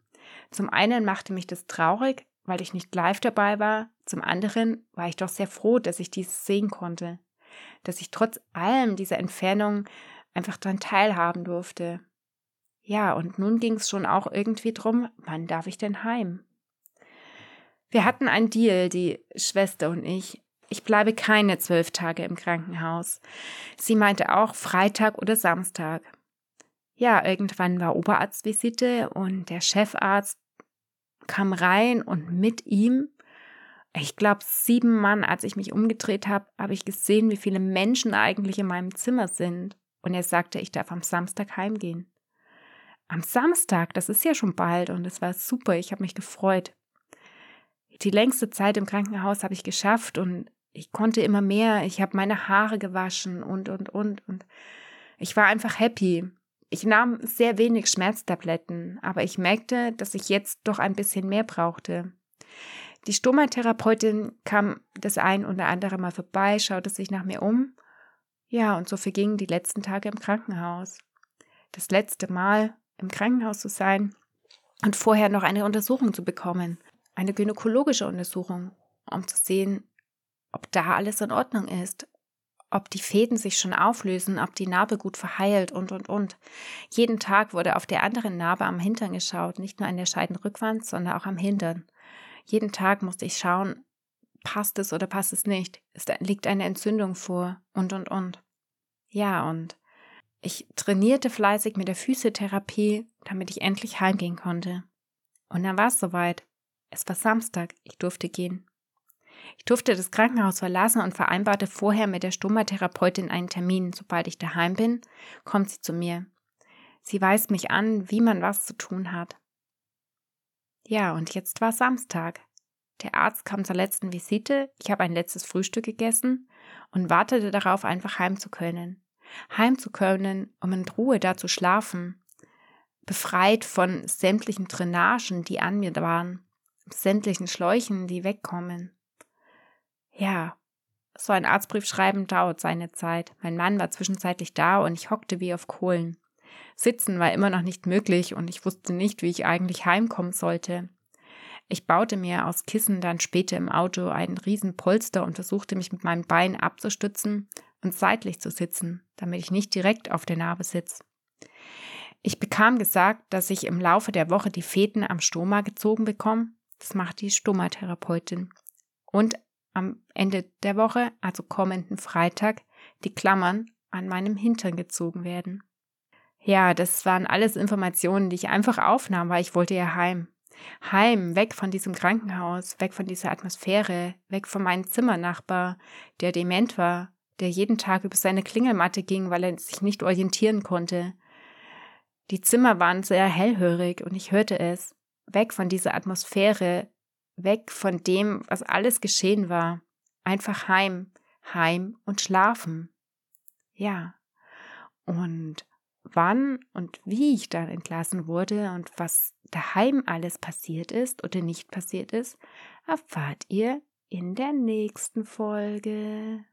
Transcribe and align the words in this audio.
Zum 0.49 0.67
einen 0.71 1.05
machte 1.05 1.31
mich 1.31 1.45
das 1.45 1.67
traurig, 1.67 2.25
weil 2.43 2.59
ich 2.59 2.73
nicht 2.73 2.95
live 2.95 3.19
dabei 3.19 3.59
war, 3.59 3.91
zum 4.03 4.23
anderen 4.23 4.83
war 4.93 5.07
ich 5.07 5.15
doch 5.15 5.29
sehr 5.29 5.45
froh, 5.45 5.77
dass 5.77 5.99
ich 5.99 6.09
dies 6.09 6.47
sehen 6.47 6.71
konnte, 6.71 7.19
dass 7.83 8.01
ich 8.01 8.09
trotz 8.09 8.39
allem 8.51 8.95
dieser 8.95 9.19
Entfernung 9.19 9.85
einfach 10.33 10.57
daran 10.57 10.79
teilhaben 10.79 11.43
durfte. 11.43 11.99
Ja, 12.81 13.13
und 13.13 13.37
nun 13.37 13.59
ging 13.59 13.75
es 13.75 13.87
schon 13.87 14.07
auch 14.07 14.25
irgendwie 14.31 14.73
drum, 14.73 15.07
wann 15.17 15.45
darf 15.45 15.67
ich 15.67 15.77
denn 15.77 16.03
heim? 16.03 16.43
Wir 17.91 18.05
hatten 18.05 18.27
einen 18.27 18.49
Deal, 18.49 18.89
die 18.89 19.23
Schwester 19.35 19.91
und 19.91 20.03
ich. 20.03 20.41
Ich 20.69 20.83
bleibe 20.83 21.13
keine 21.13 21.57
zwölf 21.57 21.91
Tage 21.91 22.23
im 22.23 22.35
Krankenhaus. 22.35 23.21
Sie 23.77 23.95
meinte 23.95 24.35
auch 24.35 24.55
Freitag 24.55 25.17
oder 25.17 25.35
Samstag. 25.35 26.01
Ja, 26.95 27.25
irgendwann 27.25 27.79
war 27.79 27.95
Oberarztvisite 27.95 29.09
und 29.09 29.49
der 29.49 29.61
Chefarzt 29.61 30.39
kam 31.27 31.53
rein 31.53 32.01
und 32.01 32.31
mit 32.31 32.65
ihm, 32.65 33.09
ich 33.93 34.15
glaube 34.15 34.41
sieben 34.43 34.95
Mann, 34.95 35.23
als 35.23 35.43
ich 35.43 35.55
mich 35.55 35.73
umgedreht 35.73 36.27
habe, 36.27 36.45
habe 36.57 36.73
ich 36.73 36.85
gesehen, 36.85 37.29
wie 37.31 37.37
viele 37.37 37.59
Menschen 37.59 38.13
eigentlich 38.13 38.59
in 38.59 38.67
meinem 38.67 38.95
Zimmer 38.95 39.27
sind. 39.27 39.75
Und 40.01 40.13
er 40.13 40.23
sagte, 40.23 40.59
ich 40.59 40.71
darf 40.71 40.91
am 40.91 41.01
Samstag 41.01 41.57
heimgehen 41.57 42.11
am 43.07 43.21
Samstag, 43.21 43.93
das 43.93 44.09
ist 44.09 44.23
ja 44.25 44.33
schon 44.33 44.55
bald 44.55 44.89
und 44.89 45.05
es 45.05 45.21
war 45.21 45.33
super, 45.33 45.75
ich 45.77 45.91
habe 45.91 46.03
mich 46.03 46.15
gefreut. 46.15 46.73
Die 48.01 48.09
längste 48.09 48.49
Zeit 48.49 48.77
im 48.77 48.85
Krankenhaus 48.85 49.43
habe 49.43 49.53
ich 49.53 49.63
geschafft 49.63 50.17
und 50.17 50.51
ich 50.75 50.91
konnte 50.91 51.21
immer 51.21 51.41
mehr, 51.41 51.83
ich 51.85 52.01
habe 52.01 52.17
meine 52.17 52.47
Haare 52.47 52.77
gewaschen 52.77 53.43
und, 53.43 53.69
und, 53.69 53.89
und, 53.89 54.27
und 54.27 54.45
ich 55.17 55.35
war 55.35 55.45
einfach 55.45 55.79
happy. 55.79 56.29
Ich 56.69 56.83
nahm 56.83 57.19
sehr 57.21 57.57
wenig 57.57 57.89
Schmerztabletten, 57.89 58.99
aber 59.01 59.23
ich 59.23 59.37
merkte, 59.37 59.93
dass 59.93 60.13
ich 60.13 60.29
jetzt 60.29 60.59
doch 60.65 60.79
ein 60.79 60.93
bisschen 60.93 61.27
mehr 61.27 61.43
brauchte. 61.43 62.11
Die 63.07 63.13
Stomatherapeutin 63.13 64.33
kam 64.43 64.81
das 64.99 65.17
ein 65.17 65.45
oder 65.45 65.67
andere 65.67 65.97
Mal 65.97 66.11
vorbei, 66.11 66.59
schaute 66.59 66.89
sich 66.89 67.11
nach 67.11 67.23
mir 67.23 67.41
um. 67.41 67.75
Ja, 68.47 68.77
und 68.77 68.89
so 68.89 68.97
vergingen 68.97 69.37
die 69.37 69.45
letzten 69.45 69.83
Tage 69.83 70.09
im 70.09 70.19
Krankenhaus. 70.19 70.97
Das 71.71 71.89
letzte 71.89 72.31
Mal, 72.31 72.75
im 72.97 73.09
Krankenhaus 73.09 73.59
zu 73.59 73.69
sein 73.69 74.15
und 74.83 74.95
vorher 74.95 75.29
noch 75.29 75.43
eine 75.43 75.65
Untersuchung 75.65 76.13
zu 76.13 76.23
bekommen, 76.23 76.79
eine 77.13 77.33
gynäkologische 77.33 78.07
Untersuchung, 78.07 78.71
um 79.09 79.27
zu 79.27 79.37
sehen, 79.37 79.87
ob 80.55 80.71
da 80.71 80.95
alles 80.95 81.19
in 81.19 81.31
Ordnung 81.31 81.67
ist, 81.67 82.07
ob 82.71 82.89
die 82.89 82.99
Fäden 82.99 83.37
sich 83.37 83.59
schon 83.59 83.73
auflösen, 83.73 84.39
ob 84.39 84.55
die 84.55 84.67
Narbe 84.67 84.97
gut 84.97 85.17
verheilt 85.17 85.71
und, 85.71 85.91
und, 85.91 86.09
und. 86.09 86.37
Jeden 86.89 87.19
Tag 87.19 87.53
wurde 87.53 87.75
auf 87.75 87.85
der 87.85 88.03
anderen 88.03 88.37
Narbe 88.37 88.65
am 88.65 88.79
Hintern 88.79 89.11
geschaut, 89.13 89.59
nicht 89.59 89.79
nur 89.79 89.87
an 89.87 89.97
der 89.97 90.05
Scheidenrückwand, 90.05 90.85
sondern 90.85 91.15
auch 91.15 91.25
am 91.25 91.37
Hintern. 91.37 91.85
Jeden 92.45 92.71
Tag 92.71 93.01
musste 93.01 93.25
ich 93.25 93.37
schauen, 93.37 93.83
passt 94.43 94.79
es 94.79 94.93
oder 94.93 95.07
passt 95.07 95.33
es 95.33 95.45
nicht? 95.45 95.81
Es 95.93 96.05
liegt 96.19 96.47
eine 96.47 96.63
Entzündung 96.63 97.15
vor 97.15 97.61
und, 97.73 97.91
und, 97.91 98.09
und. 98.09 98.41
Ja, 99.09 99.49
und 99.49 99.77
ich 100.41 100.67
trainierte 100.75 101.29
fleißig 101.29 101.75
mit 101.75 101.89
der 101.89 101.95
Physiotherapie, 101.95 103.07
damit 103.25 103.49
ich 103.49 103.61
endlich 103.61 103.99
heimgehen 103.99 104.37
konnte. 104.37 104.83
Und 105.49 105.63
dann 105.63 105.77
war 105.77 105.87
es 105.87 105.99
soweit. 105.99 106.45
Es 106.91 107.05
war 107.07 107.15
Samstag, 107.15 107.73
ich 107.83 107.97
durfte 107.97 108.29
gehen. 108.29 108.65
Ich 109.57 109.65
durfte 109.65 109.95
das 109.95 110.11
Krankenhaus 110.11 110.59
verlassen 110.59 111.01
und 111.01 111.15
vereinbarte 111.15 111.67
vorher 111.67 112.07
mit 112.07 112.23
der 112.23 112.31
Stomatherapeutin 112.31 113.29
einen 113.29 113.49
Termin. 113.49 113.93
Sobald 113.93 114.27
ich 114.27 114.37
daheim 114.37 114.73
bin, 114.73 115.01
kommt 115.43 115.69
sie 115.69 115.81
zu 115.81 115.93
mir. 115.93 116.25
Sie 117.01 117.21
weist 117.21 117.51
mich 117.51 117.71
an, 117.71 118.09
wie 118.09 118.21
man 118.21 118.41
was 118.41 118.65
zu 118.65 118.73
tun 118.73 119.11
hat. 119.11 119.37
Ja, 120.87 121.13
und 121.13 121.33
jetzt 121.33 121.61
war 121.61 121.71
Samstag. 121.71 122.41
Der 123.01 123.15
Arzt 123.15 123.45
kam 123.45 123.65
zur 123.65 123.75
letzten 123.75 124.13
Visite, 124.13 124.71
ich 124.81 124.89
habe 124.89 125.03
ein 125.03 125.11
letztes 125.11 125.45
Frühstück 125.45 125.83
gegessen 125.83 126.49
und 126.91 127.09
wartete 127.09 127.51
darauf, 127.51 127.83
einfach 127.83 128.19
heim 128.19 128.39
zu 128.39 128.49
können 128.49 129.05
heim 129.57 129.77
zu 129.77 129.91
können, 129.91 130.53
um 130.59 130.73
in 130.73 130.87
Ruhe 130.87 131.19
da 131.19 131.37
zu 131.37 131.47
schlafen, 131.47 132.21
befreit 133.05 133.65
von 133.65 134.07
sämtlichen 134.07 134.67
Drainagen, 134.67 135.43
die 135.43 135.59
an 135.59 135.79
mir 135.79 135.95
waren, 135.95 136.47
sämtlichen 136.91 137.47
Schläuchen, 137.47 138.07
die 138.07 138.23
wegkommen. 138.23 138.94
Ja, 140.17 140.57
so 141.17 141.33
ein 141.33 141.45
Arztbrief 141.45 141.85
schreiben 141.85 142.27
dauert 142.27 142.59
seine 142.59 142.91
Zeit. 142.91 143.33
Mein 143.41 143.55
Mann 143.55 143.79
war 143.79 143.91
zwischenzeitlich 143.91 144.53
da 144.53 144.79
und 144.79 144.93
ich 144.93 145.09
hockte 145.09 145.39
wie 145.39 145.53
auf 145.53 145.67
Kohlen. 145.67 146.17
Sitzen 146.75 147.19
war 147.19 147.31
immer 147.31 147.49
noch 147.49 147.61
nicht 147.61 147.85
möglich 147.85 148.35
und 148.35 148.49
ich 148.49 148.65
wusste 148.65 148.93
nicht, 148.93 149.21
wie 149.21 149.29
ich 149.29 149.45
eigentlich 149.45 149.85
heimkommen 149.85 150.33
sollte. 150.33 150.89
Ich 151.67 151.87
baute 151.87 152.17
mir 152.17 152.47
aus 152.47 152.65
Kissen 152.65 153.01
dann 153.01 153.19
später 153.19 153.57
im 153.57 153.69
Auto 153.69 154.07
einen 154.09 154.37
riesen 154.37 154.77
Polster 154.77 155.23
und 155.23 155.35
versuchte 155.35 155.75
mich 155.75 155.91
mit 155.91 156.03
meinem 156.03 156.23
Bein 156.23 156.55
abzustützen 156.55 157.49
und 157.81 157.93
seitlich 157.93 158.39
zu 158.39 158.51
sitzen, 158.51 159.07
damit 159.15 159.39
ich 159.39 159.51
nicht 159.51 159.73
direkt 159.73 160.11
auf 160.11 160.25
der 160.25 160.37
Narbe 160.37 160.63
sitze. 160.63 161.03
Ich 162.21 162.39
bekam 162.39 162.77
gesagt, 162.77 163.21
dass 163.29 163.49
ich 163.49 163.65
im 163.65 163.79
Laufe 163.79 164.11
der 164.11 164.29
Woche 164.29 164.49
die 164.49 164.61
Fäden 164.61 165.03
am 165.03 165.21
Stoma 165.21 165.61
gezogen 165.61 166.05
bekomme. 166.05 166.49
Das 166.79 166.93
macht 166.93 167.21
die 167.21 167.31
Stomatherapeutin. 167.31 168.49
Und 169.05 169.35
am 169.75 170.01
Ende 170.13 170.45
der 170.63 170.75
Woche, 170.75 171.11
also 171.21 171.43
kommenden 171.43 171.97
Freitag, 171.97 172.61
die 173.03 173.13
Klammern 173.13 173.67
an 173.91 174.07
meinem 174.07 174.35
Hintern 174.35 174.75
gezogen 174.75 175.23
werden. 175.23 175.63
Ja, 176.39 176.73
das 176.73 177.05
waren 177.05 177.27
alles 177.27 177.55
Informationen, 177.55 178.29
die 178.29 178.35
ich 178.35 178.49
einfach 178.49 178.77
aufnahm, 178.77 179.29
weil 179.29 179.41
ich 179.41 179.55
wollte 179.55 179.73
ja 179.73 179.95
heim. 179.95 180.27
Heim, 180.91 181.35
weg 181.35 181.53
von 181.53 181.71
diesem 181.71 181.93
Krankenhaus, 181.93 182.79
weg 182.79 182.93
von 182.93 183.05
dieser 183.05 183.31
Atmosphäre, 183.31 184.15
weg 184.29 184.47
von 184.47 184.63
meinem 184.63 184.87
Zimmernachbar, 184.87 185.77
der 186.21 186.31
dement 186.31 186.77
war, 186.77 187.11
der 187.39 187.49
jeden 187.49 187.77
Tag 187.77 188.03
über 188.03 188.15
seine 188.15 188.43
Klingelmatte 188.43 189.03
ging, 189.03 189.29
weil 189.29 189.43
er 189.43 189.57
sich 189.57 189.81
nicht 189.81 190.03
orientieren 190.03 190.63
konnte. 190.63 191.13
Die 192.31 192.41
Zimmer 192.41 192.79
waren 192.79 193.03
sehr 193.03 193.27
hellhörig 193.27 194.01
und 194.05 194.15
ich 194.15 194.31
hörte 194.31 194.59
es. 194.59 194.95
weg 195.27 195.51
von 195.53 195.67
dieser 195.67 195.95
Atmosphäre, 195.95 196.87
weg 197.35 197.71
von 197.71 197.97
dem, 198.03 198.43
was 198.47 198.63
alles 198.63 199.01
geschehen 199.01 199.49
war. 199.49 199.81
Einfach 200.23 200.67
heim, 200.67 201.11
heim 201.53 201.97
und 202.05 202.21
schlafen. 202.21 202.89
Ja. 203.73 204.15
Und 205.05 205.65
wann 206.03 206.59
und 206.73 206.99
wie 207.05 207.33
ich 207.33 207.49
dann 207.49 207.67
entlassen 207.67 208.27
wurde 208.27 208.71
und 208.71 208.91
was 208.97 209.33
daheim 209.51 210.03
alles 210.05 210.37
passiert 210.37 210.91
ist 210.91 211.23
oder 211.23 211.41
nicht 211.41 211.71
passiert 211.71 212.11
ist, 212.11 212.37
erfahrt 212.87 213.43
ihr 213.49 213.81
in 214.09 214.35
der 214.35 214.53
nächsten 214.53 215.25
Folge. 215.25 216.45